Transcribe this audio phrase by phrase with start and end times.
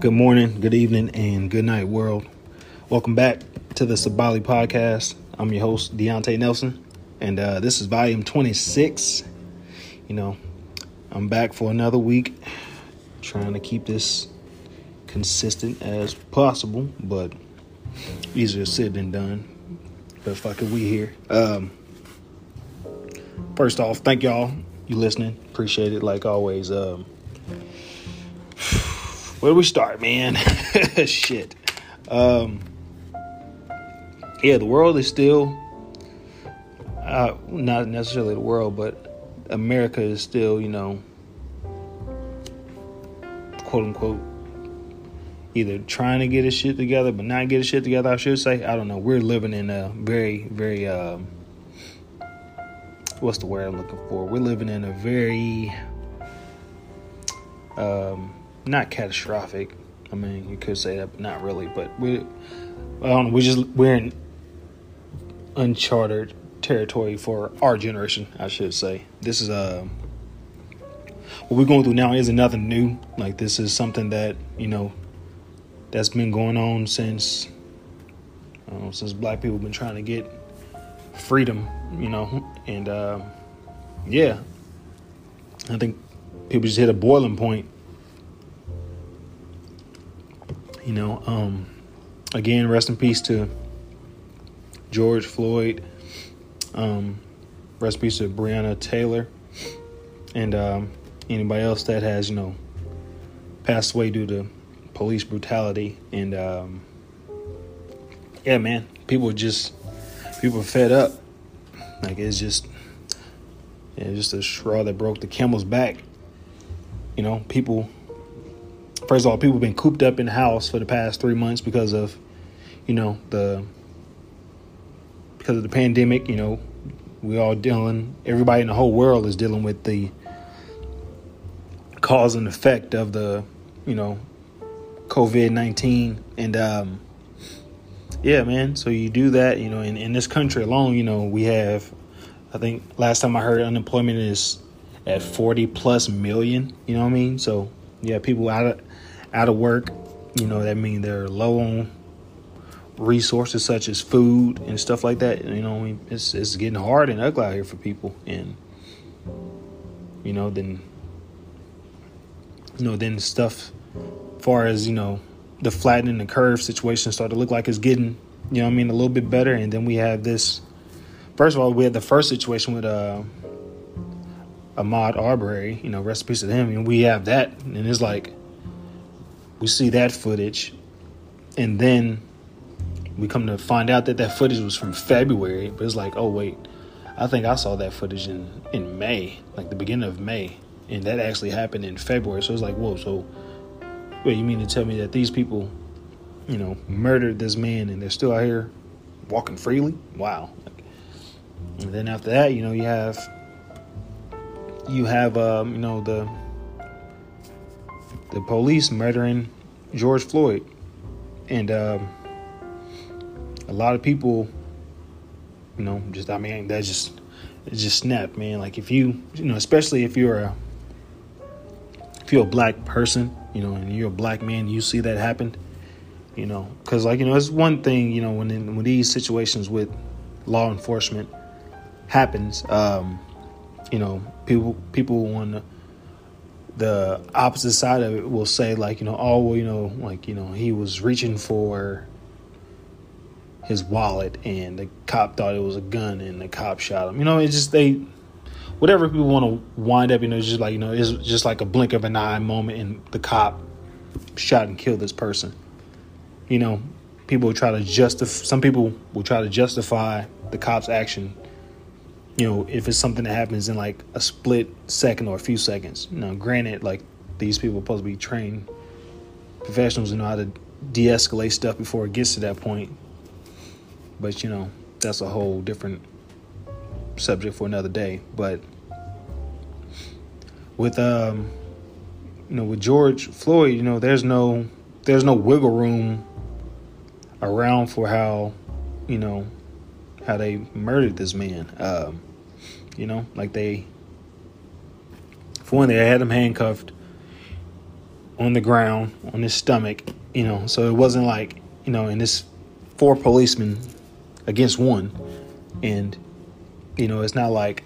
[0.00, 2.24] Good morning, good evening, and good night, world.
[2.88, 3.40] Welcome back
[3.74, 5.16] to the Sabali podcast.
[5.36, 6.84] I'm your host, Deontay Nelson,
[7.20, 9.24] and uh, this is volume 26.
[10.06, 10.36] You know,
[11.10, 12.40] I'm back for another week,
[13.22, 14.28] trying to keep this
[15.08, 17.32] consistent as possible, but
[18.36, 19.48] easier said than done.
[20.24, 21.12] But fuck it, we here.
[21.28, 21.72] Um,
[23.56, 24.52] first off, thank y'all
[24.86, 25.36] you listening.
[25.50, 26.70] Appreciate it like always.
[26.70, 27.04] Um,
[29.40, 30.34] where do we start, man?
[31.06, 31.54] Shit.
[32.08, 32.60] Um,
[34.42, 35.56] yeah, the world is still
[37.02, 41.02] uh, not necessarily the world, but America is still, you know,
[43.64, 44.20] quote unquote,
[45.54, 48.10] either trying to get his shit together, but not get his shit together.
[48.10, 48.64] I should say.
[48.64, 48.98] I don't know.
[48.98, 51.26] We're living in a very, very, um,
[53.20, 54.26] what's the word I'm looking for?
[54.26, 55.74] We're living in a very,
[57.76, 58.34] um,
[58.68, 59.74] not catastrophic.
[60.12, 61.66] I mean, you could say that, but not really.
[61.66, 62.24] But we,
[63.00, 64.12] know, we just we're in
[65.56, 69.02] uncharted territory for our generation, I should say.
[69.20, 69.86] This is uh,
[71.48, 72.98] what we're going through now isn't nothing new.
[73.16, 74.92] Like this is something that you know
[75.90, 77.48] that's been going on since
[78.70, 80.30] uh, since Black people have been trying to get
[81.14, 83.20] freedom, you know, and uh,
[84.06, 84.38] yeah,
[85.70, 85.96] I think
[86.48, 87.68] people just hit a boiling point
[90.88, 91.66] you know, um,
[92.34, 93.46] again, rest in peace to
[94.90, 95.84] George Floyd.
[96.72, 97.20] Um,
[97.78, 99.28] rest in peace to Breonna Taylor
[100.34, 100.90] and um,
[101.28, 102.54] anybody else that has, you know,
[103.64, 104.48] passed away due to
[104.94, 105.98] police brutality.
[106.10, 106.80] And um,
[108.46, 109.74] yeah, man, people just
[110.40, 111.12] people fed up.
[112.02, 112.66] Like it's just
[113.94, 115.98] it's just a straw that broke the camel's back.
[117.14, 117.90] You know, people
[119.08, 121.34] first of all, people have been cooped up in the house for the past three
[121.34, 122.16] months because of,
[122.86, 123.64] you know, the
[125.38, 126.28] because of the pandemic.
[126.28, 126.60] You know,
[127.22, 128.14] we all dealing.
[128.24, 130.10] Everybody in the whole world is dealing with the
[132.00, 133.42] cause and effect of the,
[133.86, 134.18] you know,
[135.08, 137.00] COVID nineteen, and um,
[138.22, 138.76] yeah, man.
[138.76, 141.90] So you do that, you know, in in this country alone, you know, we have,
[142.52, 144.58] I think last time I heard unemployment is
[145.06, 147.38] at 40 plus million, you know what I mean?
[147.38, 147.70] So,
[148.02, 148.80] yeah, people out of
[149.32, 149.90] out of work.
[150.34, 151.90] You know, that means they're low on
[152.96, 155.44] resources such as food and stuff like that.
[155.44, 158.56] You know, it's it's getting hard and ugly out here for people, and
[160.24, 160.80] you know, then
[162.78, 163.72] you know, then stuff
[164.40, 165.20] far as you know,
[165.62, 168.16] the flattening the curve situation start to look like it's getting,
[168.50, 170.60] you know, I mean, a little bit better, and then we have this.
[171.36, 173.22] First of all, we had the first situation with uh,
[174.76, 178.32] Ahmaud Arbery, you know, recipes to him, and we have that, and it's like
[179.60, 180.74] we see that footage,
[181.56, 182.20] and then
[183.16, 185.70] we come to find out that that footage was from February.
[185.70, 186.56] But it's like, oh wait,
[187.16, 190.56] I think I saw that footage in in May, like the beginning of May,
[190.88, 192.42] and that actually happened in February.
[192.42, 193.26] So it's like, whoa, so
[194.24, 195.70] wait, you mean to tell me that these people,
[196.46, 198.70] you know, murdered this man and they're still out here
[199.28, 199.96] walking freely?
[200.16, 200.50] Wow.
[201.80, 203.18] And then after that, you know, you have
[204.88, 206.28] you have um, you know the
[208.30, 209.48] the police murdering
[209.94, 210.64] George Floyd,
[211.48, 212.08] and um,
[213.68, 214.48] a lot of people,
[215.76, 217.20] you know, just I mean, that just
[217.66, 218.58] it just snapped, man.
[218.58, 220.54] Like if you, you know, especially if you're a
[222.22, 225.16] if you're a black person, you know, and you're a black man, you see that
[225.16, 225.54] happen,
[226.36, 229.10] you know, because like you know, it's one thing, you know, when in, when these
[229.10, 229.90] situations with
[230.46, 231.28] law enforcement
[232.08, 233.18] happens, um,
[233.90, 235.62] you know, people people want to
[236.78, 240.28] the opposite side of it will say like you know oh well you know like
[240.28, 242.06] you know he was reaching for
[243.64, 247.18] his wallet and the cop thought it was a gun and the cop shot him.
[247.18, 248.00] You know it's just they
[248.78, 251.60] whatever people want to wind up you know just like you know it's just like
[251.60, 253.60] a blink of an eye moment and the cop
[254.36, 255.54] shot and killed this person.
[256.48, 256.80] You know
[257.26, 261.34] people will try to justify some people will try to justify the cop's action
[262.38, 265.56] you know, if it's something that happens in like a split second or a few
[265.56, 266.08] seconds.
[266.12, 267.02] Know, granted, like
[267.38, 268.68] these people are supposed to be trained
[269.64, 270.48] professionals and know how to
[270.92, 272.96] de-escalate stuff before it gets to that point.
[274.20, 274.70] But you know,
[275.00, 276.00] that's a whole different
[277.16, 278.20] subject for another day.
[278.36, 278.60] But
[280.76, 281.50] with um,
[282.48, 284.64] you know, with George Floyd, you know, there's no
[285.02, 286.24] there's no wiggle room
[287.42, 288.52] around for how
[289.08, 289.44] you know
[290.24, 291.74] how they murdered this man.
[291.78, 292.20] Um,
[292.98, 293.86] you know, like they,
[295.62, 296.92] for one, they had him handcuffed.
[298.38, 300.02] on the ground on his stomach,
[300.34, 300.66] you know.
[300.66, 302.44] So it wasn't like you know, and this
[302.98, 303.78] four policemen
[304.46, 305.10] against one,
[305.82, 306.16] and
[306.96, 307.84] you know, it's not like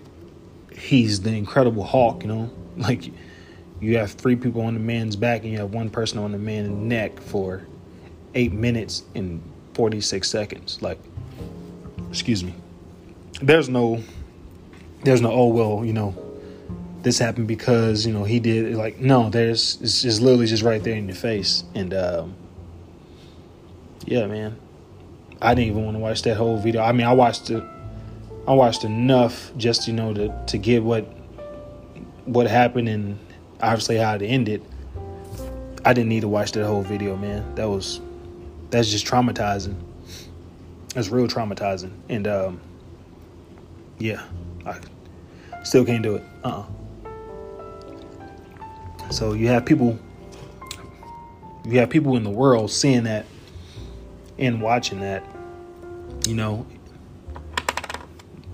[0.76, 3.12] he's the Incredible Hulk, you know, like
[3.80, 6.38] you have three people on the man's back and you have one person on the
[6.38, 7.66] man's neck for
[8.34, 9.42] eight minutes and
[9.74, 10.80] 46 seconds.
[10.80, 10.98] Like,
[12.08, 12.54] excuse me.
[13.40, 14.00] There's no,
[15.04, 16.14] there's no, oh, well, you know,
[17.02, 18.74] this happened because, you know, he did.
[18.74, 21.64] Like, no, there's, it's just literally just right there in your face.
[21.74, 22.34] And, um,
[24.06, 24.56] yeah, man.
[25.42, 26.82] I didn't even want to watch that whole video.
[26.82, 27.62] I mean, I watched it.
[28.46, 31.02] I watched enough just you know to to get what
[32.24, 33.18] what happened and
[33.60, 34.62] obviously how it ended.
[35.84, 37.56] I didn't need to watch that whole video, man.
[37.56, 38.00] That was
[38.70, 39.74] that's just traumatizing.
[40.94, 41.90] That's real traumatizing.
[42.08, 42.60] And um
[43.98, 44.22] yeah,
[44.64, 44.78] I
[45.62, 46.24] still can't do it.
[46.44, 46.64] Uh-uh.
[49.10, 49.98] So you have people
[51.64, 53.26] you have people in the world seeing that
[54.38, 55.24] and watching that,
[56.26, 56.66] you know,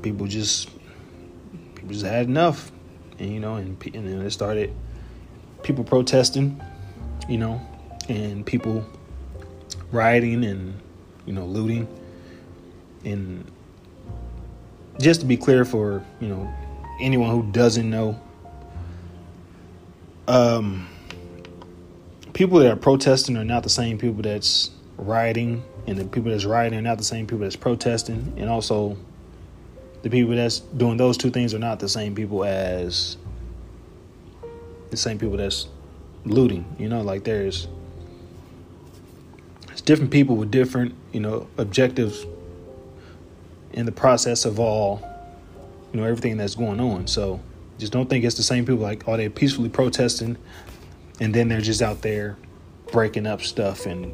[0.03, 0.69] people just
[1.75, 2.71] people just had enough,
[3.19, 4.75] and you know, and and then it started
[5.63, 6.61] people protesting,
[7.29, 7.61] you know,
[8.09, 8.85] and people
[9.91, 10.79] rioting and
[11.25, 11.89] you know looting,
[13.05, 13.51] and
[15.01, 16.53] just to be clear for you know
[17.01, 18.21] anyone who doesn't know,
[20.27, 20.89] um,
[22.33, 26.45] people that are protesting are not the same people that's rioting, and the people that's
[26.45, 28.97] rioting are not the same people that's protesting, and also
[30.03, 33.17] the people that's doing those two things are not the same people as
[34.91, 35.69] the same people that's
[36.25, 36.65] looting.
[36.79, 37.69] You know, like there's
[39.71, 42.27] it's different people with different, you know, objectives
[43.73, 45.03] in the process of all,
[45.93, 47.07] you know, everything that's going on.
[47.07, 47.41] So
[47.79, 50.37] just don't think it's the same people like, oh, they're peacefully protesting
[51.21, 52.37] and then they're just out there
[52.93, 54.13] breaking up stuff and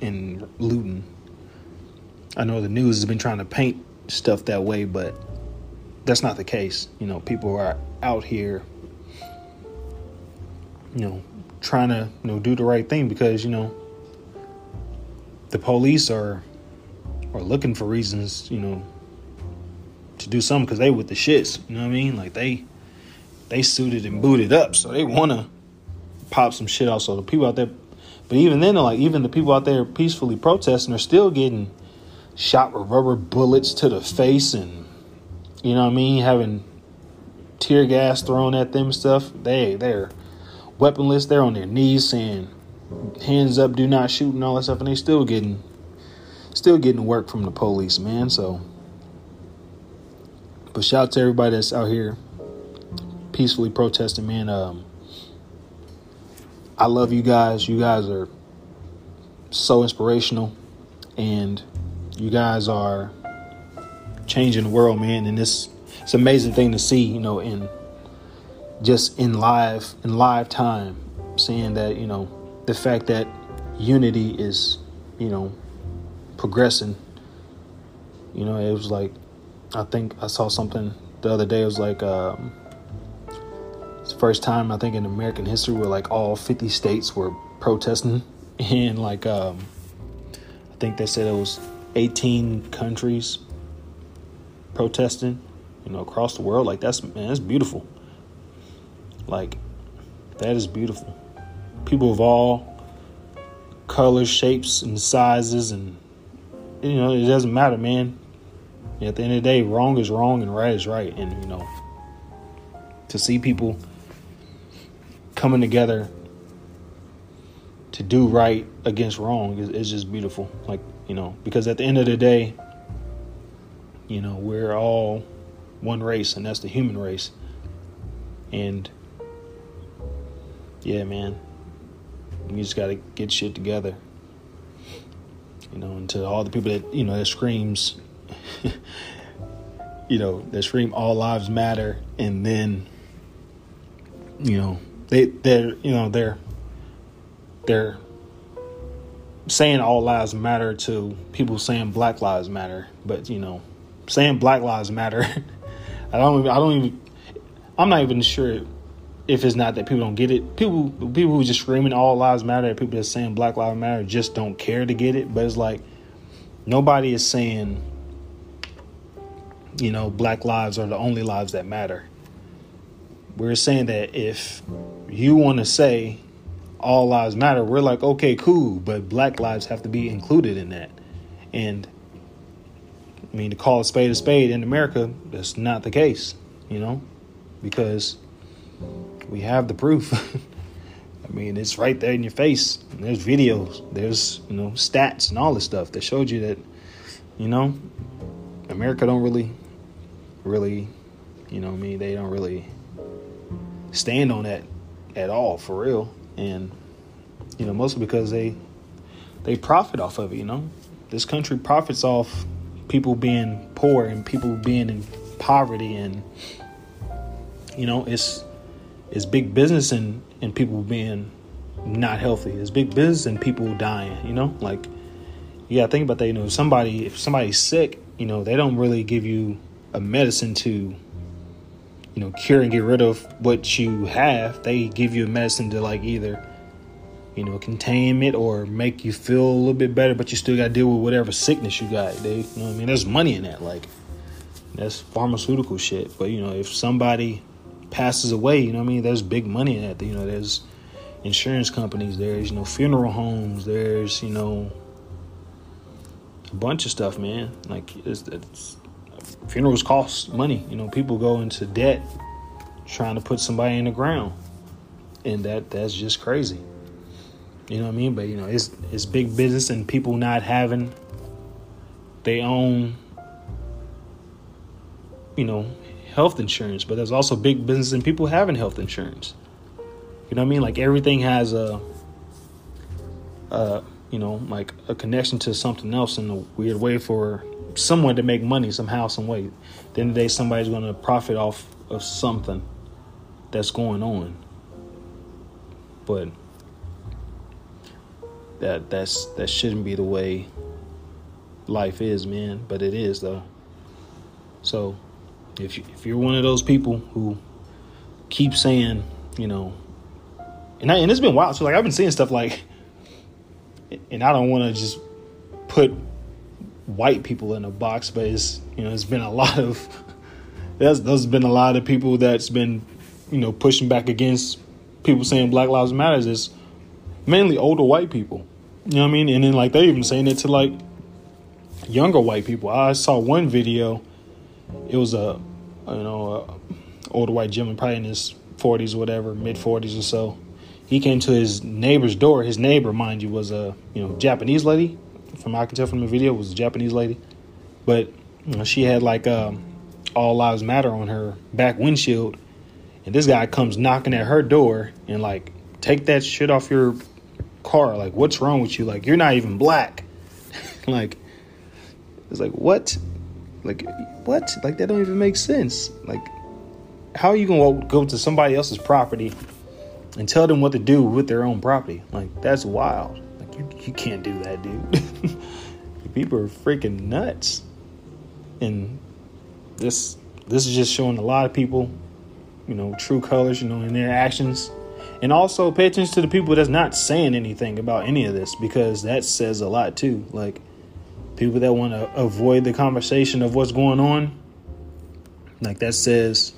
[0.00, 1.04] and looting.
[2.36, 5.14] I know the news has been trying to paint stuff that way, but
[6.04, 6.88] that's not the case.
[6.98, 8.62] You know, people are out here,
[10.94, 11.22] you know,
[11.60, 13.74] trying to you know do the right thing because you know
[15.50, 16.42] the police are
[17.34, 18.82] are looking for reasons, you know,
[20.26, 21.58] to do something because they with the shits.
[21.68, 22.16] You know what I mean?
[22.16, 22.64] Like they
[23.48, 25.46] they suited and booted up, so they want to
[26.30, 27.02] pop some shit out.
[27.02, 27.70] So the people out there,
[28.28, 31.70] but even then, like even the people out there peacefully protesting are still getting
[32.34, 34.84] shot with rubber bullets to the face and
[35.62, 36.64] you know what I mean, having
[37.58, 39.30] tear gas thrown at them stuff.
[39.42, 40.10] They they're
[40.78, 41.26] weaponless.
[41.26, 42.48] They're on their knees saying
[43.22, 45.62] hands up, do not shoot and all that stuff, and they still getting
[46.54, 48.28] still getting work from the police, man.
[48.30, 48.60] So
[50.76, 52.18] but shout out to everybody that's out here
[53.32, 54.50] peacefully protesting, man.
[54.50, 54.84] Um
[56.76, 57.66] I love you guys.
[57.66, 58.28] You guys are
[59.48, 60.54] so inspirational
[61.16, 61.62] and
[62.18, 63.10] you guys are
[64.26, 65.70] changing the world, man, and this
[66.02, 67.70] it's an amazing thing to see, you know, in
[68.82, 70.94] just in live in live time,
[71.38, 72.28] seeing that, you know,
[72.66, 73.26] the fact that
[73.78, 74.76] unity is,
[75.18, 75.54] you know,
[76.36, 76.96] progressing.
[78.34, 79.14] You know, it was like
[79.76, 82.52] I think I saw something the other day, it was like um
[84.00, 87.30] it's the first time I think in American history where like all 50 states were
[87.60, 88.22] protesting
[88.58, 89.58] and like um
[90.72, 91.60] I think they said it was
[91.94, 93.38] 18 countries
[94.74, 95.40] protesting,
[95.84, 96.66] you know, across the world.
[96.66, 97.86] Like that's man, that's beautiful.
[99.26, 99.58] Like
[100.38, 101.14] that is beautiful.
[101.84, 102.82] People of all
[103.88, 105.96] colors, shapes, and sizes, and
[106.82, 108.18] you know, it doesn't matter, man.
[109.00, 111.48] At the end of the day, wrong is wrong and right is right, and you
[111.48, 111.68] know,
[113.08, 113.78] to see people
[115.34, 116.08] coming together
[117.92, 120.50] to do right against wrong is, is just beautiful.
[120.66, 122.54] Like you know, because at the end of the day,
[124.08, 125.24] you know, we're all
[125.80, 127.30] one race, and that's the human race.
[128.52, 128.88] And
[130.82, 131.38] yeah, man,
[132.48, 133.94] we just got to get shit together.
[135.72, 137.96] You know, and to all the people that you know that screams,
[140.08, 142.86] you know, that scream "All lives matter," and then,
[144.40, 144.78] you know,
[145.08, 146.38] they they're you know they're
[147.66, 147.98] they're
[149.48, 153.62] saying all lives matter to people saying black lives matter but you know
[154.08, 155.22] saying black lives matter
[156.12, 157.00] i don't even, i don't even
[157.78, 158.60] i'm not even sure
[159.28, 160.54] if it's not that people don't get it.
[160.54, 164.36] People people who just screaming all lives matter people that saying black lives matter just
[164.36, 165.80] don't care to get it but it's like
[166.64, 167.82] nobody is saying
[169.78, 172.04] you know black lives are the only lives that matter
[173.36, 174.62] we're saying that if
[175.08, 176.18] you want to say
[176.80, 180.70] all lives matter, we're like, okay, cool, but black lives have to be included in
[180.70, 180.90] that.
[181.52, 181.86] And
[183.32, 186.34] I mean, to call a spade a spade in America, that's not the case,
[186.68, 187.02] you know,
[187.62, 188.16] because
[189.28, 190.12] we have the proof.
[191.24, 192.78] I mean, it's right there in your face.
[192.92, 196.58] There's videos, there's you know stats and all this stuff that showed you that,
[197.36, 197.74] you know,
[198.68, 199.50] America don't really,
[200.46, 200.88] really,
[201.50, 202.64] you know, I mean, they don't really
[203.92, 204.62] stand on that
[205.14, 206.70] at all for real, and
[207.58, 208.54] you know, mostly because they
[209.42, 210.36] they profit off of it.
[210.36, 210.68] You know,
[211.10, 212.44] this country profits off
[212.88, 215.04] people being poor and people being in
[215.38, 216.22] poverty, and
[217.76, 218.44] you know, it's
[219.10, 221.30] it's big business and and people being
[221.84, 222.50] not healthy.
[222.50, 224.26] It's big business and people dying.
[224.26, 224.86] You know, like
[225.68, 226.26] yeah, think about that.
[226.26, 229.58] You know, if somebody if somebody's sick, you know, they don't really give you
[229.96, 230.94] a medicine to
[232.14, 234.62] you know cure and get rid of what you have.
[234.62, 236.46] They give you a medicine to like either
[237.34, 240.56] you know contain it or make you feel a little bit better, but you still
[240.56, 242.14] got to deal with whatever sickness you got.
[242.16, 243.62] They, you know, what I mean, there's money in that.
[243.62, 243.86] Like
[244.74, 246.16] that's pharmaceutical shit.
[246.18, 247.42] But you know, if somebody
[247.90, 250.04] passes away, you know, what I mean, there's big money in that.
[250.04, 250.60] You know, there's
[251.24, 252.18] insurance companies.
[252.18, 253.64] There's you know funeral homes.
[253.64, 254.70] There's you know
[256.52, 257.50] a bunch of stuff, man.
[257.66, 258.76] Like it's, it's
[259.48, 260.64] funerals cost money.
[260.68, 262.02] You know, people go into debt
[262.86, 264.32] trying to put somebody in the ground,
[265.24, 266.60] and that that's just crazy.
[267.68, 268.14] You know what I mean?
[268.14, 270.92] But you know, it's it's big business and people not having
[272.22, 272.96] their own,
[275.36, 275.66] you know,
[276.14, 276.84] health insurance.
[276.84, 279.34] But there's also big business and people having health insurance.
[280.30, 280.60] You know what I mean?
[280.60, 281.80] Like everything has a,
[283.50, 287.44] a you know, like a connection to something else in a weird way for
[287.74, 289.50] someone to make money somehow, some way.
[289.94, 292.62] Then the day, somebody's going to profit off of something
[293.50, 294.36] that's going on.
[296.04, 296.28] But
[298.60, 300.46] that that's that shouldn't be the way
[301.66, 302.64] life is, man.
[302.68, 303.42] But it is though.
[304.62, 304.96] So
[305.60, 307.38] if you, if you're one of those people who
[308.28, 309.04] keep saying,
[309.36, 309.72] you know,
[310.80, 311.56] and I, and it's been wild.
[311.56, 312.62] So like I've been seeing stuff like,
[314.10, 314.98] and I don't want to just
[315.68, 315.92] put
[316.86, 319.88] white people in a box, but it's you know it's been a lot of
[320.78, 322.82] there's there's been a lot of people that's been
[323.30, 324.58] you know pushing back against
[325.02, 326.50] people saying Black Lives Matters is
[327.26, 328.46] mainly older white people.
[328.86, 329.28] You know what I mean?
[329.28, 330.72] And then like they even saying it to like
[331.88, 332.68] younger white people.
[332.68, 334.02] I saw one video.
[334.88, 335.40] It was a
[335.88, 340.02] you know a older white gentleman, probably in his forties or whatever, mid forties or
[340.02, 340.38] so.
[340.86, 342.42] He came to his neighbor's door.
[342.42, 344.98] His neighbor, mind you, was a you know Japanese lady
[345.36, 347.18] from I can tell from the video was a Japanese lady,
[347.84, 348.08] but
[348.46, 349.62] you know, she had like um,
[350.14, 352.36] "All Lives Matter" on her back windshield,
[353.04, 356.94] and this guy comes knocking at her door and like, take that shit off your
[357.62, 357.96] car.
[357.96, 358.84] Like, what's wrong with you?
[358.84, 360.04] Like, you're not even black.
[360.86, 361.16] like,
[362.30, 362.96] it's like what?
[363.64, 363.84] Like
[364.24, 364.50] what?
[364.62, 365.90] Like that don't even make sense.
[366.04, 366.24] Like,
[367.14, 369.32] how are you gonna go to somebody else's property
[370.16, 372.02] and tell them what to do with their own property?
[372.12, 373.20] Like that's wild.
[373.56, 375.34] You, you can't do that, dude.
[376.14, 377.62] People are freaking nuts.
[378.60, 378.98] And
[379.76, 381.90] this this is just showing a lot of people,
[382.68, 384.70] you know, true colors, you know, in their actions.
[385.22, 388.54] And also pay attention to the people that's not saying anything about any of this
[388.56, 390.24] because that says a lot too.
[390.30, 390.60] Like
[391.36, 394.38] people that want to avoid the conversation of what's going on.
[395.60, 396.52] Like that says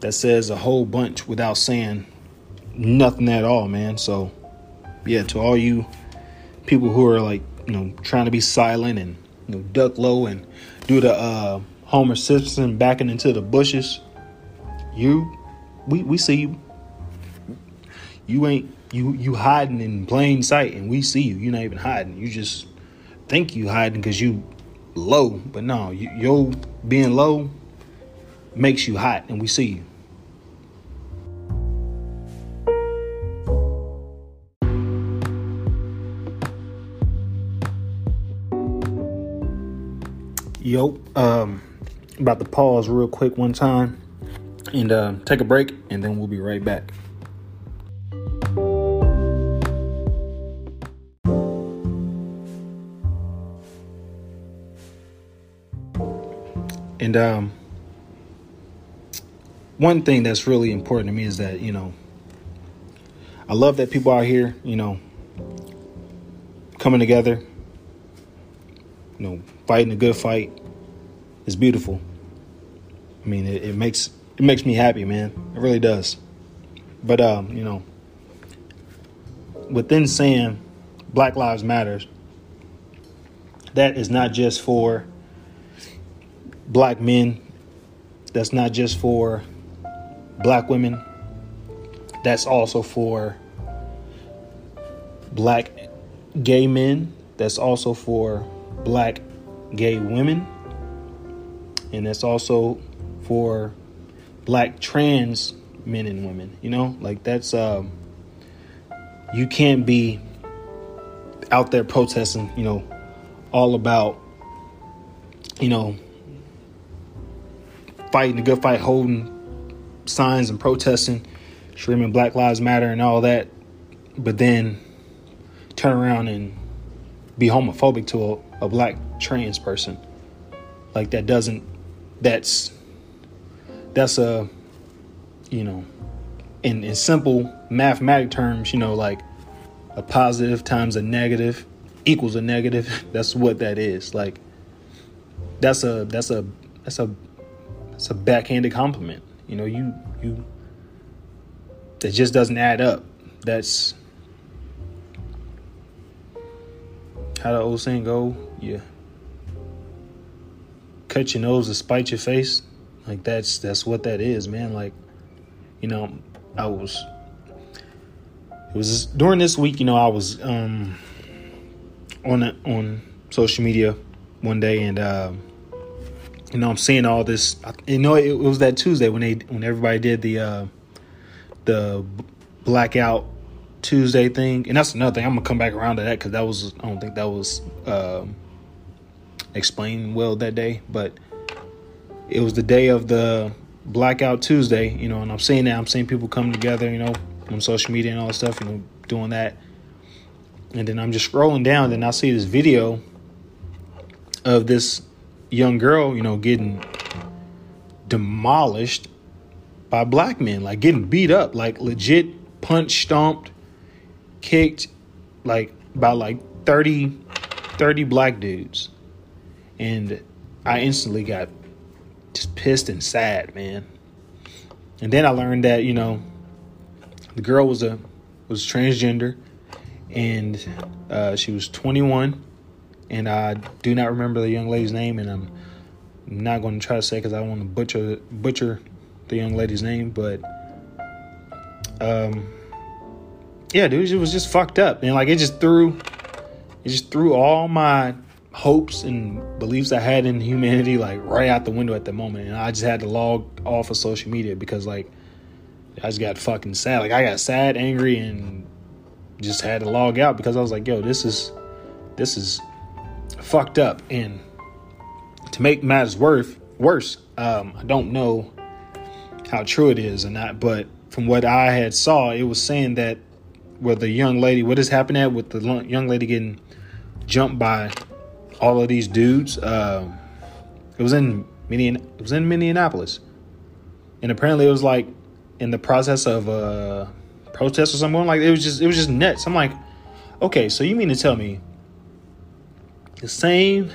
[0.00, 2.06] that says a whole bunch without saying
[2.78, 3.98] nothing at all, man.
[3.98, 4.30] So
[5.04, 5.86] yeah, to all you
[6.66, 9.16] people who are like, you know, trying to be silent and
[9.48, 10.46] you know, duck low and
[10.86, 14.00] do the uh, Homer Simpson backing into the bushes,
[14.94, 15.30] you,
[15.86, 16.60] we we see you.
[18.26, 21.36] You ain't you you hiding in plain sight, and we see you.
[21.36, 22.16] You're not even hiding.
[22.16, 22.66] You just
[23.28, 24.42] think you hiding because you
[24.94, 26.52] low, but no, you,
[26.86, 27.50] being low
[28.54, 29.84] makes you hot, and we see you.
[40.66, 41.62] Yo, um,
[42.18, 44.00] about to pause real quick one time
[44.72, 46.90] and uh, take a break, and then we'll be right back.
[56.98, 57.52] And um,
[59.78, 61.92] one thing that's really important to me is that, you know,
[63.48, 64.98] I love that people out here, you know,
[66.80, 67.40] coming together,
[69.18, 70.52] you know, fighting a good fight
[71.46, 72.00] is beautiful.
[73.24, 75.32] I mean, it, it makes it makes me happy, man.
[75.54, 76.16] It really does.
[77.02, 77.82] But um, you know,
[79.70, 80.60] within saying
[81.12, 82.06] Black Lives Matters,
[83.74, 85.04] that is not just for
[86.68, 87.40] black men.
[88.32, 89.42] That's not just for
[90.42, 91.02] black women.
[92.22, 93.36] That's also for
[95.32, 95.70] black
[96.42, 97.12] gay men.
[97.36, 98.46] That's also for
[98.86, 99.20] black
[99.74, 100.46] gay women.
[101.92, 102.78] And that's also
[103.24, 103.74] for
[104.44, 106.56] black trans men and women.
[106.62, 107.90] You know, like that's um
[109.34, 110.20] you can't be
[111.50, 112.84] out there protesting, you know,
[113.50, 114.18] all about,
[115.60, 115.96] you know,
[118.12, 119.32] fighting the good fight, holding
[120.04, 121.26] signs and protesting,
[121.76, 123.48] screaming Black Lives Matter and all that,
[124.16, 124.78] but then
[125.74, 126.56] turn around and
[127.38, 129.98] be homophobic to a, a black trans person.
[130.94, 131.62] Like that doesn't
[132.20, 132.72] that's
[133.92, 134.48] that's a
[135.50, 135.84] you know
[136.62, 139.20] in, in simple mathematic terms, you know, like
[139.90, 141.64] a positive times a negative
[142.04, 143.04] equals a negative.
[143.12, 144.14] That's what that is.
[144.14, 144.40] Like
[145.60, 146.44] that's a that's a
[146.84, 147.10] that's a
[147.92, 149.22] that's a backhanded compliment.
[149.46, 150.44] You know, you you
[152.00, 153.04] that just doesn't add up.
[153.42, 153.94] That's
[157.46, 158.36] how the old saying go.
[158.60, 158.80] Yeah,
[161.06, 162.62] cut your nose to spite your face.
[163.06, 164.72] Like that's that's what that is, man.
[164.74, 164.92] Like,
[165.80, 166.12] you know,
[166.56, 167.00] I was
[168.50, 170.98] it was during this week, you know, I was um
[172.24, 173.00] on a, on
[173.30, 173.94] social media
[174.40, 175.32] one day and uh,
[176.52, 179.34] you know, I'm seeing all this you know, it, it, was that Tuesday when they
[179.48, 180.66] when everybody did the uh
[181.64, 182.04] the
[182.64, 183.24] blackout
[183.82, 184.66] Tuesday thing.
[184.68, 185.24] And that's another thing.
[185.24, 187.62] I'm to come back around to that cuz that was I don't think that was
[187.86, 188.34] um
[189.54, 191.12] explained well that day, but
[192.28, 193.52] it was the day of the
[193.84, 197.12] blackout Tuesday, you know, and I'm seeing that I'm seeing people come together, you know,
[197.50, 199.56] on social media and all that stuff, you know, doing that.
[200.74, 203.00] And then I'm just scrolling down, and I see this video
[204.44, 205.02] of this
[205.50, 206.84] young girl, you know, getting
[208.08, 209.08] demolished
[209.88, 213.50] by black men, like getting beat up, like legit punch stomped,
[214.40, 214.88] kicked,
[215.44, 217.16] like by like 30,
[217.78, 218.90] 30 black dudes.
[219.78, 220.22] And
[220.64, 221.48] I instantly got
[222.32, 223.86] just pissed and sad, man.
[225.00, 226.22] And then I learned that, you know,
[227.34, 227.98] the girl was a
[228.48, 229.36] was transgender,
[230.10, 230.68] and
[231.10, 232.42] uh, she was 21.
[233.08, 235.50] And I do not remember the young lady's name, and I'm
[236.26, 238.80] not going to try to say because I don't want to butcher butcher
[239.28, 240.40] the young lady's name, but
[242.00, 242.52] um,
[243.76, 245.98] yeah, dude, it was just fucked up, and like it just threw,
[246.82, 248.14] it just threw all my
[248.52, 252.48] hopes and beliefs I had in humanity like right out the window at the moment,
[252.48, 255.10] and I just had to log off of social media because like
[256.02, 257.00] I just got fucking sad.
[257.00, 258.66] Like I got sad, angry, and
[259.42, 261.52] just had to log out because I was like, yo, this is
[262.16, 262.62] this is
[263.42, 264.00] fucked up.
[264.08, 264.40] And
[265.52, 268.50] to make matters worse, worse, um, I don't know
[269.50, 272.94] how true it is or not, but from what I had saw, it was saying
[272.94, 273.18] that
[273.80, 276.60] where the young lady, what happened at with the young lady getting
[277.26, 277.92] jumped by
[278.60, 279.62] all of these dudes.
[279.62, 280.18] Um,
[280.98, 282.10] it was in Minneapolis.
[282.16, 283.20] It was in Minneapolis,
[284.22, 285.06] and apparently it was like
[285.58, 287.12] in the process of a
[287.52, 289.46] protest or something like it was just it was just nuts.
[289.46, 289.72] I'm like,
[290.40, 291.60] okay, so you mean to tell me
[293.20, 293.90] the same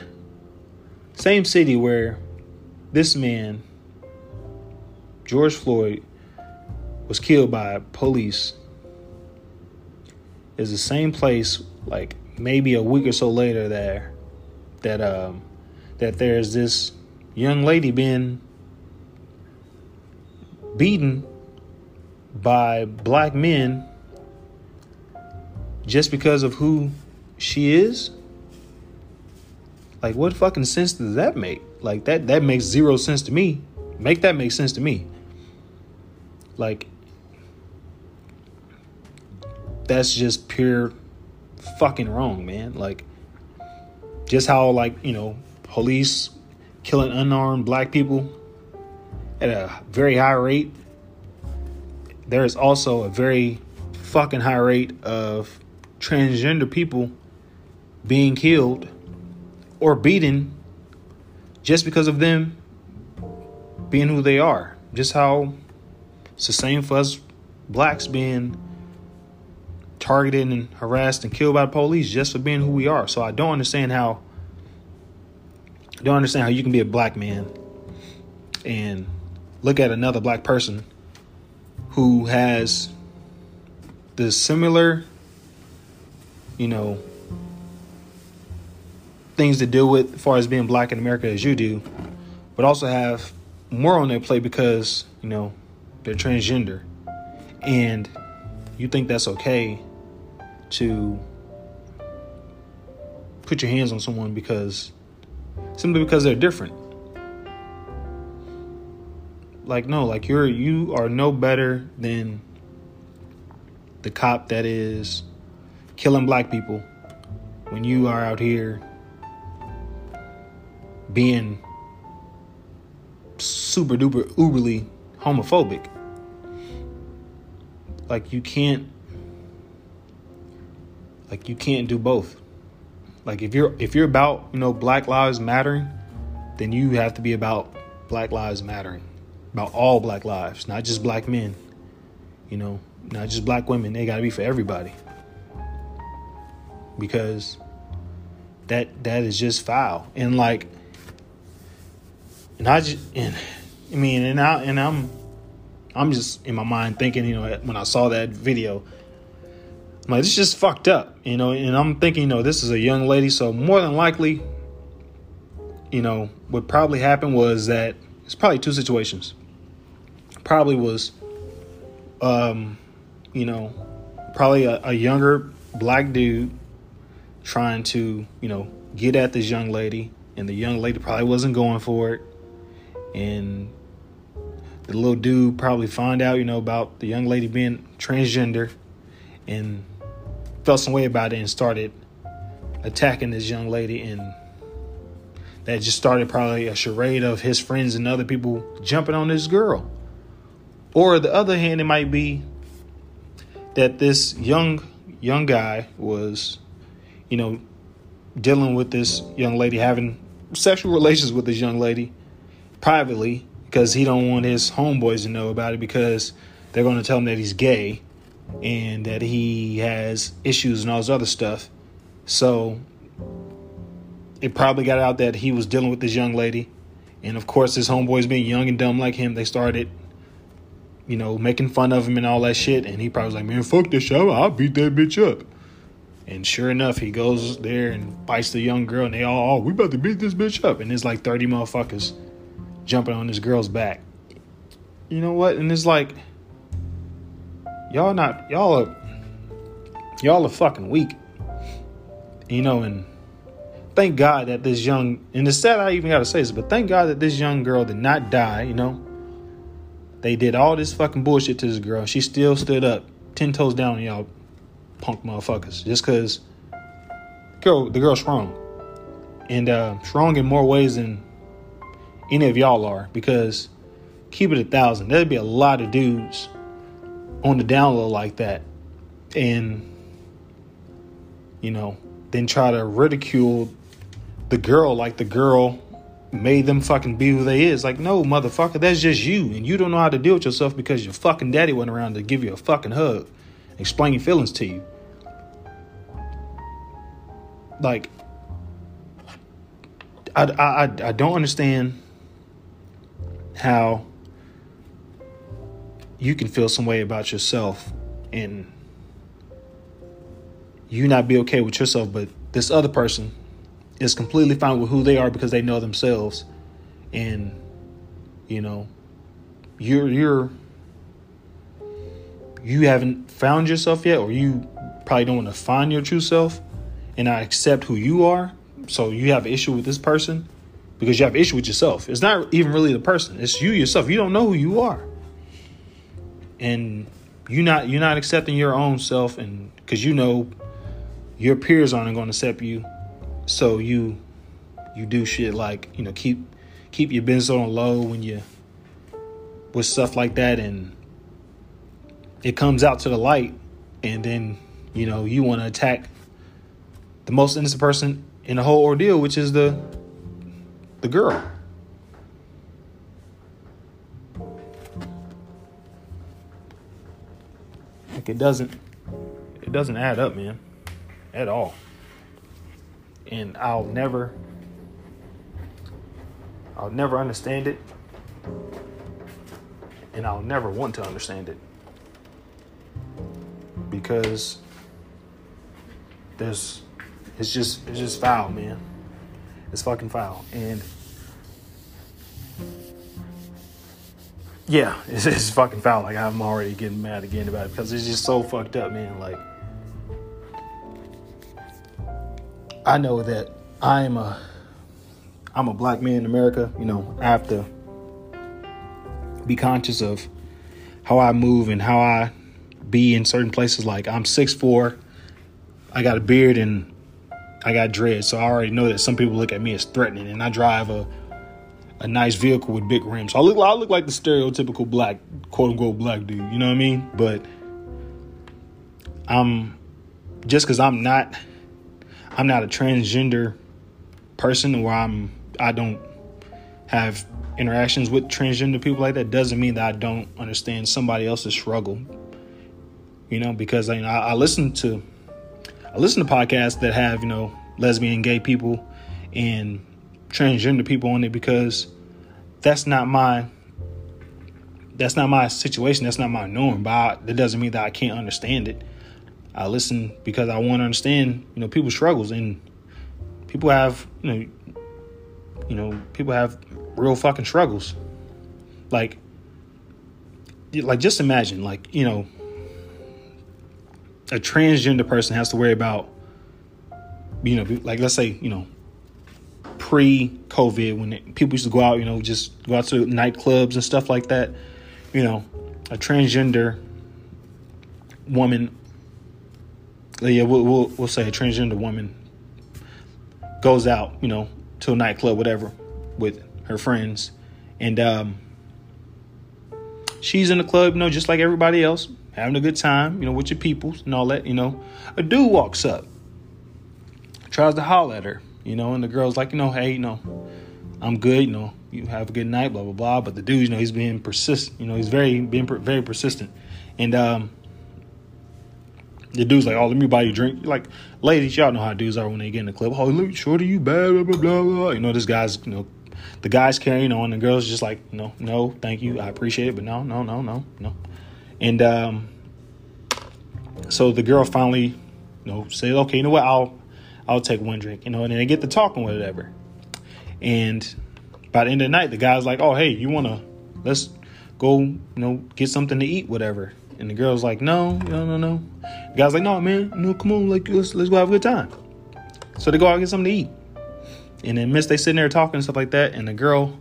[1.13, 2.17] same city where
[2.91, 3.63] this man
[5.25, 6.03] George Floyd
[7.07, 8.53] was killed by police
[10.61, 14.13] is the same place like maybe a week or so later there
[14.81, 15.41] that um
[15.97, 16.91] that there's this
[17.35, 18.41] young lady being
[20.77, 21.25] beaten
[22.33, 23.87] by black men
[25.85, 26.91] just because of who
[27.37, 28.11] she is?
[30.01, 31.61] Like what fucking sense does that make?
[31.81, 33.61] Like that that makes zero sense to me.
[33.99, 35.05] Make that make sense to me.
[36.57, 36.87] Like
[39.95, 40.93] that's just pure
[41.79, 42.73] fucking wrong, man.
[42.73, 43.03] Like
[44.25, 46.29] just how like, you know, police
[46.83, 48.31] killing unarmed black people
[49.39, 50.71] at a very high rate
[52.31, 53.59] there is also a very
[54.03, 55.59] fucking high rate of
[55.99, 57.11] transgender people
[58.07, 58.87] being killed
[59.81, 60.53] or beaten
[61.61, 62.55] just because of them
[63.89, 64.77] being who they are.
[64.93, 65.53] Just how
[66.33, 67.19] it's the same for us
[67.67, 68.57] blacks being
[70.01, 73.07] targeted and harassed and killed by the police just for being who we are.
[73.07, 74.19] So I don't understand how
[75.99, 77.47] I don't understand how you can be a black man
[78.65, 79.05] and
[79.61, 80.83] look at another black person
[81.91, 82.89] who has
[84.15, 85.03] the similar,
[86.57, 86.97] you know,
[89.35, 91.81] things to deal with as far as being black in America as you do,
[92.55, 93.31] but also have
[93.69, 95.53] more on their plate because, you know,
[96.03, 96.81] they're transgender.
[97.61, 98.09] And
[98.77, 99.79] you think that's okay
[100.71, 101.19] to
[103.43, 104.91] put your hands on someone because
[105.77, 106.73] simply because they're different.
[109.65, 112.41] Like no, like you're you are no better than
[114.01, 115.23] the cop that is
[115.95, 116.79] killing black people
[117.69, 118.81] when you are out here
[121.13, 121.61] being
[123.37, 124.87] super duper uberly
[125.19, 125.87] homophobic.
[128.09, 128.87] Like you can't
[131.31, 132.35] like you can't do both.
[133.23, 135.89] Like if you're if you're about, you know, black lives mattering,
[136.57, 137.73] then you have to be about
[138.09, 139.01] black lives mattering.
[139.53, 141.55] About all black lives, not just black men.
[142.49, 142.79] You know,
[143.11, 143.93] not just black women.
[143.93, 144.91] They got to be for everybody.
[146.99, 147.57] Because
[148.67, 150.07] that that is just foul.
[150.15, 150.67] And like
[152.59, 153.35] and I just and
[153.91, 155.09] I mean and I and I'm
[155.95, 158.83] I'm just in my mind thinking, you know, when I saw that video,
[160.11, 162.63] I'm like, this is just fucked up, you know, and I'm thinking, you know, this
[162.63, 164.41] is a young lady, so more than likely,
[165.89, 167.95] you know, what probably happened was that
[168.25, 169.33] it's probably two situations.
[170.43, 171.13] Probably was
[172.21, 172.77] um,
[173.31, 173.73] you know,
[174.35, 176.51] probably a, a younger black dude
[177.45, 181.53] trying to, you know, get at this young lady, and the young lady probably wasn't
[181.53, 182.21] going for it
[183.15, 183.71] and
[184.83, 188.71] the little dude probably found out, you know, about the young lady being transgender
[189.47, 189.85] and
[190.63, 191.91] felt some way about it and started
[192.83, 194.21] attacking this young lady and
[195.65, 199.47] that just started probably a charade of his friends and other people jumping on this
[199.47, 199.89] girl.
[200.93, 202.41] Or the other hand, it might be
[203.75, 204.85] that this young
[205.21, 206.57] young guy was,
[207.29, 207.61] you know,
[208.39, 210.19] dealing with this young lady, having
[210.53, 212.11] sexual relations with this young lady,
[212.81, 216.33] privately because he don't want his homeboys to know about it because
[216.71, 218.01] they're going to tell him that he's gay
[218.61, 221.69] and that he has issues and all this other stuff.
[222.25, 222.79] So
[224.41, 226.69] it probably got out that he was dealing with this young lady.
[227.23, 229.89] And of course, his homeboys being young and dumb like him, they started,
[231.07, 232.85] you know, making fun of him and all that shit.
[232.85, 234.19] And he probably was like, man, fuck this shit.
[234.19, 235.45] I'll beat that bitch up.
[236.27, 239.61] And sure enough, he goes there and bites the young girl, and they all, oh,
[239.61, 240.79] we about to beat this bitch up.
[240.79, 242.13] And there's like 30 motherfuckers
[242.85, 244.01] jumping on this girl's back.
[245.09, 245.57] You know what?
[245.57, 246.13] And it's like
[247.93, 248.95] y'all not y'all are
[250.21, 251.15] y'all are fucking weak.
[252.49, 253.05] You know, and
[253.95, 256.89] thank God that this young and it's sad I even gotta say this, but thank
[256.89, 258.99] God that this young girl did not die, you know.
[260.21, 262.05] They did all this fucking bullshit to this girl.
[262.05, 264.27] She still stood up, ten toes down on y'all
[264.99, 265.83] punk motherfuckers.
[265.83, 266.41] Just cause
[267.61, 268.57] girl the girl's strong.
[269.49, 271.23] And uh strong in more ways than
[272.31, 273.69] any of y'all are because
[274.29, 275.09] keep it a thousand.
[275.09, 276.47] There'd be a lot of dudes
[277.43, 278.61] on the down low like that.
[279.35, 279.87] And,
[281.61, 281.97] you know,
[282.31, 283.73] then try to ridicule
[284.49, 285.79] the girl like the girl
[286.31, 287.83] made them fucking be who they is.
[287.83, 289.45] Like, no, motherfucker, that's just you.
[289.53, 292.15] And you don't know how to deal with yourself because your fucking daddy went around
[292.15, 293.27] to give you a fucking hug,
[293.77, 294.83] explain your feelings to you.
[297.81, 298.09] Like,
[300.35, 302.01] I, I, I don't understand
[303.55, 304.05] how
[306.21, 307.91] you can feel some way about yourself
[308.31, 308.71] and
[310.87, 313.33] you not be okay with yourself, but this other person
[313.99, 316.45] is completely fine with who they are because they know themselves.
[317.11, 317.59] And,
[318.47, 318.87] you know,
[319.79, 320.51] you're, you're,
[322.63, 324.67] you haven't found yourself yet, or you
[325.07, 326.61] probably don't want to find your true self
[327.17, 328.51] and I accept who you are.
[328.85, 330.47] So you have an issue with this person
[330.99, 332.07] because you have issue with yourself.
[332.09, 333.39] It's not even really the person.
[333.39, 334.07] It's you yourself.
[334.07, 335.03] You don't know who you are.
[336.61, 337.07] And
[337.49, 340.49] you're not you're not accepting your own self and because you know
[341.37, 342.85] your peers aren't going to accept you.
[343.45, 344.17] So you
[344.95, 346.39] you do shit like, you know, keep
[346.91, 348.41] keep your business on low when you
[349.73, 350.95] with stuff like that and
[352.43, 353.53] it comes out to the light
[354.03, 354.57] and then,
[354.93, 356.09] you know, you want to attack
[357.25, 359.79] the most innocent person in the whole ordeal, which is the
[361.01, 361.43] the girl.
[368.31, 368.73] It doesn't
[369.61, 370.59] it doesn't add up, man.
[371.33, 371.73] At all.
[373.27, 374.33] And I'll never
[376.75, 377.79] I'll never understand it.
[380.13, 381.57] And I'll never want to understand it.
[383.91, 384.57] because
[386.37, 386.81] there's
[387.37, 388.79] it's just it's just foul, man.
[389.71, 390.43] It's fucking foul.
[390.51, 390.81] And
[394.67, 396.03] yeah, it's, it's fucking foul.
[396.03, 399.19] Like I'm already getting mad again about it because it's just so fucked up, man.
[399.19, 399.39] Like
[402.85, 404.39] I know that I am a
[405.53, 406.71] I'm a black man in America.
[406.79, 407.65] You know, I have to
[409.45, 410.27] be conscious of
[411.03, 412.31] how I move and how I
[412.89, 413.85] be in certain places.
[413.85, 414.97] Like I'm six four,
[415.91, 416.91] I got a beard and
[417.63, 420.27] I got dread, so I already know that some people look at me as threatening,
[420.27, 421.05] and I drive a
[422.01, 423.35] a nice vehicle with big rims.
[423.35, 425.19] I look I look like the stereotypical black
[425.51, 426.37] quote unquote black dude.
[426.51, 427.09] You know what I mean?
[427.13, 427.45] But
[429.27, 429.77] I'm
[430.47, 431.35] just because I'm not
[432.31, 433.55] I'm not a transgender
[434.37, 435.99] person where I'm I don't
[436.87, 437.23] have
[437.59, 441.99] interactions with transgender people like that doesn't mean that I don't understand somebody else's struggle.
[443.29, 445.03] You know, because I, I listen to
[445.93, 448.83] I listen to podcasts that have you know lesbian, gay people,
[449.33, 449.85] and
[450.31, 451.87] transgender people on it because
[452.61, 453.45] that's not my
[454.95, 456.03] that's not my situation.
[456.03, 456.83] That's not my norm.
[456.83, 458.83] But I, that doesn't mean that I can't understand it.
[459.53, 462.61] I listen because I want to understand you know people's struggles and
[463.47, 464.49] people have you know
[465.69, 466.57] you know people have
[466.95, 467.95] real fucking struggles.
[468.91, 469.17] Like
[470.73, 472.27] like just imagine like you know
[474.31, 476.07] a transgender person has to worry about
[477.43, 478.67] you know, like let's say, you know,
[479.91, 483.73] pre-COVID when it, people used to go out, you know, just go out to nightclubs
[483.73, 484.49] and stuff like that.
[485.11, 485.43] You know,
[485.89, 486.81] a transgender
[488.25, 488.73] woman,
[490.21, 492.15] yeah, we'll, we'll, we'll say a transgender woman
[493.61, 494.47] goes out, you know,
[494.79, 495.73] to a nightclub, whatever,
[496.17, 497.31] with her friends,
[497.81, 498.35] and um,
[500.21, 503.25] she's in the club, you know, just like everybody else, having a good time, you
[503.25, 504.45] know, with your peoples and all that.
[504.45, 504.81] You know,
[505.17, 506.05] a dude walks up
[507.49, 509.99] tries to holler at her, you know, and the girl's like, you know, hey, you
[509.99, 510.19] know,
[511.01, 513.21] I'm good, you know, you have a good night, blah blah blah.
[513.21, 516.51] But the dude, you know, he's being persistent, you know, he's very being very persistent,
[516.97, 517.51] and um,
[519.33, 520.65] the dude's like, oh, let me buy you a drink.
[520.65, 520.85] Like,
[521.21, 522.93] ladies, y'all know how dudes are when they get in the club.
[522.95, 524.89] Oh, look, shorty, you bad, blah blah blah blah.
[524.91, 525.87] You know, this guy's, you know,
[526.41, 529.75] the guy's carrying on, the girl's just like, no, no, thank you, I appreciate it,
[529.75, 530.95] but no, no, no, no, no,
[531.59, 532.29] and um,
[533.89, 534.85] so the girl finally,
[535.45, 536.80] you know, said, okay, you know what, I'll
[537.27, 539.51] I'll take one drink, you know, and then they get to talking, whatever.
[540.41, 540.95] And
[541.51, 543.41] by the end of the night, the guy's like, oh, hey, you want to,
[543.83, 544.09] let's
[544.57, 546.73] go, you know, get something to eat, whatever.
[546.99, 548.61] And the girl's like, no, no, no, no.
[548.81, 551.41] The guy's like, no, man, no, come on, like, let's, let's go have a good
[551.41, 551.71] time.
[552.57, 553.49] So they go out and get something to eat.
[554.43, 556.13] And then Miss, they sitting there talking and stuff like that.
[556.13, 556.77] And the girl,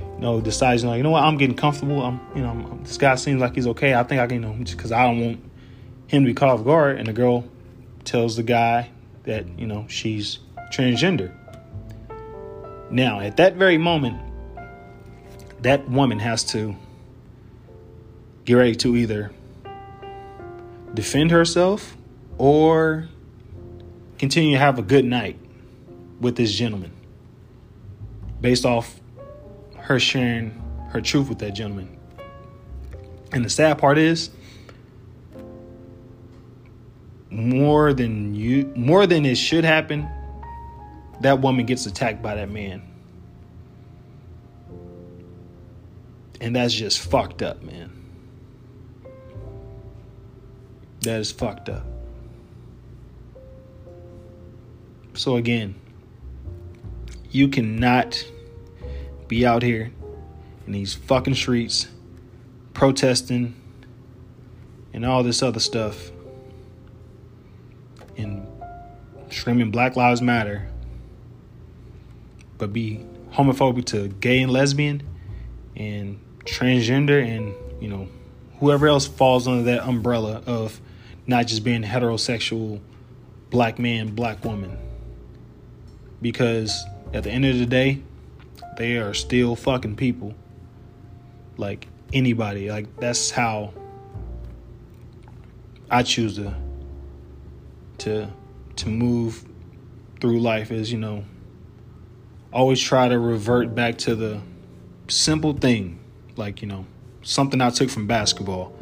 [0.00, 2.02] you know, decides, you know, you know what, I'm getting comfortable.
[2.02, 3.94] I'm, you know, I'm, this guy seems like he's okay.
[3.94, 5.50] I think I can, you know, because I don't want
[6.06, 6.98] him to be caught off guard.
[6.98, 7.44] And the girl
[8.04, 8.90] tells the guy,
[9.28, 10.38] that, you know, she's
[10.72, 11.32] transgender.
[12.90, 14.18] Now, at that very moment,
[15.60, 16.74] that woman has to
[18.44, 19.30] get ready to either
[20.94, 21.96] defend herself
[22.38, 23.08] or
[24.18, 25.38] continue to have a good night
[26.20, 26.92] with this gentleman
[28.40, 28.98] based off
[29.76, 30.50] her sharing
[30.90, 31.98] her truth with that gentleman.
[33.32, 34.30] And the sad part is,
[37.30, 40.08] more than you more than it should happen,
[41.20, 42.82] that woman gets attacked by that man.
[46.40, 47.92] And that's just fucked up, man.
[51.00, 51.84] That is fucked up.
[55.14, 55.74] So again,
[57.30, 58.24] you cannot
[59.26, 59.90] be out here
[60.66, 61.88] in these fucking streets
[62.72, 63.54] protesting
[64.92, 66.10] and all this other stuff
[69.30, 70.68] screaming Black Lives Matter,
[72.56, 75.02] but be homophobic to gay and lesbian
[75.76, 78.08] and transgender and, you know,
[78.58, 80.80] whoever else falls under that umbrella of
[81.26, 82.80] not just being heterosexual
[83.50, 84.76] black man, black woman.
[86.20, 88.02] Because at the end of the day,
[88.76, 90.34] they are still fucking people.
[91.56, 92.70] Like anybody.
[92.70, 93.72] Like that's how
[95.90, 96.54] I choose to
[97.98, 98.28] to
[98.78, 99.44] to move
[100.20, 101.24] through life is you know
[102.52, 104.40] always try to revert back to the
[105.08, 105.98] simple thing.
[106.36, 106.86] Like you know
[107.22, 108.72] something i took from basketball.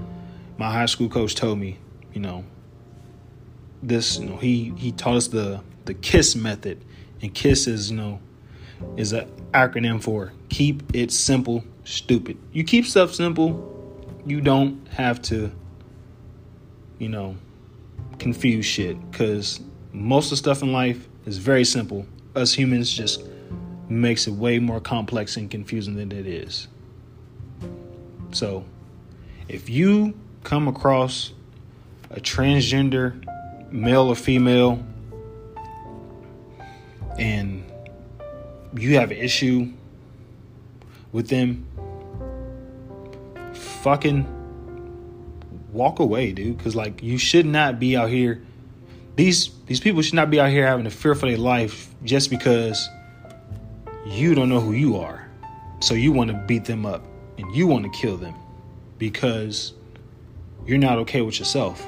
[0.58, 1.78] My high school coach told me
[2.12, 2.44] you know
[3.82, 6.82] this you know he he taught us the the kiss method.
[7.22, 8.20] And kiss is you know
[8.96, 12.36] is an acronym for keep it simple stupid.
[12.52, 13.72] You keep stuff simple
[14.26, 15.52] you don't have to
[16.98, 17.36] you know
[18.18, 18.98] confuse shit.
[19.10, 19.60] Because
[19.96, 22.06] most of the stuff in life is very simple.
[22.34, 23.24] Us humans just
[23.88, 26.68] makes it way more complex and confusing than it is.
[28.32, 28.64] So,
[29.48, 31.32] if you come across
[32.10, 33.24] a transgender
[33.72, 34.84] male or female
[37.18, 37.64] and
[38.76, 39.72] you have an issue
[41.10, 41.66] with them,
[43.54, 44.26] fucking
[45.72, 46.58] walk away, dude.
[46.58, 48.42] Because like you should not be out here.
[49.16, 52.30] These these people should not be out here having to fear for their life just
[52.30, 52.88] because
[54.06, 55.28] you don't know who you are.
[55.80, 57.04] So you want to beat them up
[57.38, 58.34] and you want to kill them
[58.98, 59.72] because
[60.66, 61.86] you're not okay with yourself.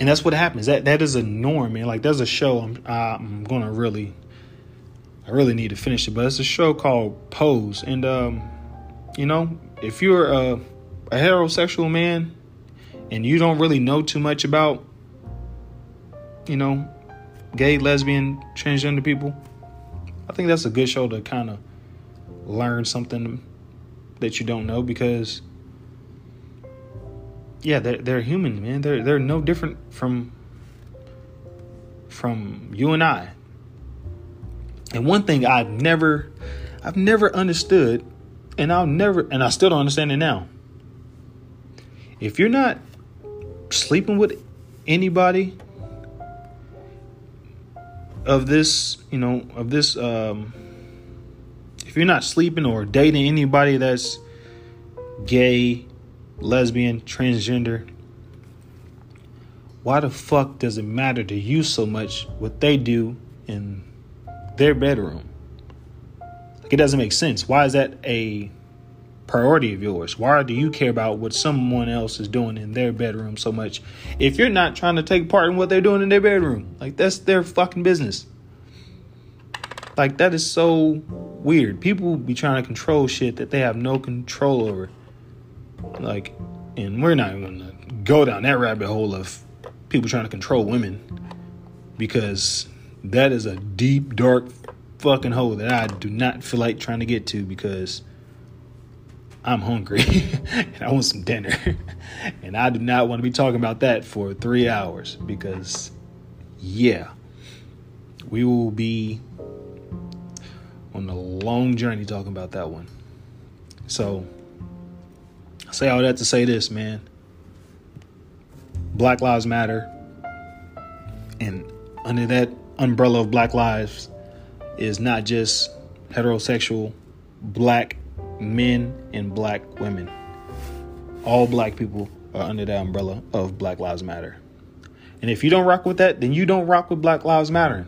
[0.00, 0.66] And that's what happens.
[0.66, 1.86] That that is a norm, man.
[1.86, 4.14] Like there's a show I'm I'm gonna really
[5.26, 8.42] I really need to finish it, but it's a show called Pose, and um,
[9.18, 12.34] you know, if you're a, a heterosexual man
[13.10, 14.84] and you don't really know too much about,
[16.48, 16.88] you know,
[17.56, 19.34] gay, lesbian, transgender people,
[20.28, 21.58] I think that's a good show to kind of
[22.46, 23.42] learn something
[24.20, 25.42] that you don't know because
[27.62, 28.80] yeah, they're they're human, man.
[28.82, 30.32] They're they're no different from
[32.08, 33.30] from you and I.
[34.92, 36.30] And one thing I've never
[36.82, 38.04] I've never understood
[38.56, 40.48] and I'll never and I still don't understand it now.
[42.20, 42.78] If you're not
[43.70, 44.42] sleeping with
[44.86, 45.56] anybody
[48.28, 50.52] of this, you know, of this um
[51.86, 54.18] if you're not sleeping or dating anybody that's
[55.24, 55.86] gay,
[56.38, 57.88] lesbian, transgender,
[59.82, 63.82] why the fuck does it matter to you so much what they do in
[64.58, 65.26] their bedroom.
[66.62, 67.48] Like it doesn't make sense.
[67.48, 68.50] Why is that a
[69.28, 70.18] priority of yours?
[70.18, 73.80] Why do you care about what someone else is doing in their bedroom so much
[74.18, 76.74] if you're not trying to take part in what they're doing in their bedroom?
[76.80, 78.26] Like that's their fucking business.
[79.96, 81.80] Like that is so weird.
[81.80, 84.90] People be trying to control shit that they have no control over.
[86.00, 86.34] Like,
[86.76, 87.72] and we're not gonna
[88.04, 89.38] go down that rabbit hole of
[89.88, 91.02] people trying to control women
[91.96, 92.68] because
[93.04, 94.46] that is a deep, dark
[94.98, 98.02] fucking hole that I do not feel like trying to get to because
[99.48, 100.02] I'm hungry
[100.52, 101.56] and I want some dinner.
[102.42, 105.90] and I do not want to be talking about that for three hours because,
[106.58, 107.08] yeah,
[108.28, 109.20] we will be
[110.92, 112.88] on a long journey talking about that one.
[113.86, 114.26] So,
[115.66, 117.00] I say all that to say this, man.
[118.94, 119.90] Black Lives Matter.
[121.40, 121.64] And
[122.04, 124.10] under that umbrella of Black Lives
[124.76, 125.70] is not just
[126.10, 126.92] heterosexual
[127.40, 127.96] black
[128.40, 130.10] men and black women.
[131.24, 134.36] All black people are under that umbrella of Black Lives Matter.
[135.20, 137.86] And if you don't rock with that, then you don't rock with Black Lives Matter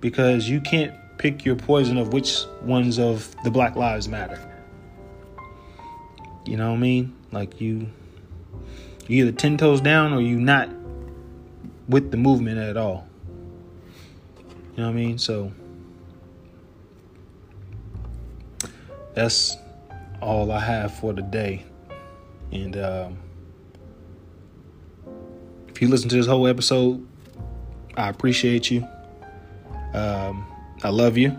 [0.00, 4.40] because you can't pick your poison of which ones of the Black Lives Matter.
[6.44, 7.14] You know what I mean?
[7.30, 7.88] Like you
[9.06, 10.68] you either 10 toes down or you not
[11.88, 13.06] with the movement at all.
[14.38, 15.18] You know what I mean?
[15.18, 15.52] So
[19.14, 19.56] that's
[20.22, 21.64] all I have for today.
[22.52, 23.18] And um,
[25.68, 27.06] if you listen to this whole episode,
[27.96, 28.86] I appreciate you.
[29.92, 30.46] Um,
[30.82, 31.38] I love you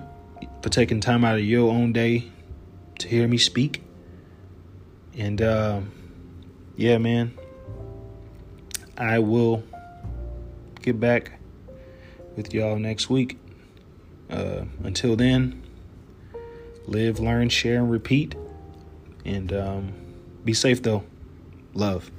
[0.62, 2.32] for taking time out of your own day
[3.00, 3.84] to hear me speak.
[5.18, 5.82] And uh,
[6.76, 7.38] yeah, man,
[8.98, 9.64] I will
[10.82, 11.40] get back
[12.36, 13.40] with y'all next week.
[14.30, 15.64] Uh, until then,
[16.88, 18.36] live, learn, share, and repeat.
[19.26, 19.94] And um,
[20.44, 21.04] be safe, though.
[21.74, 22.12] Love.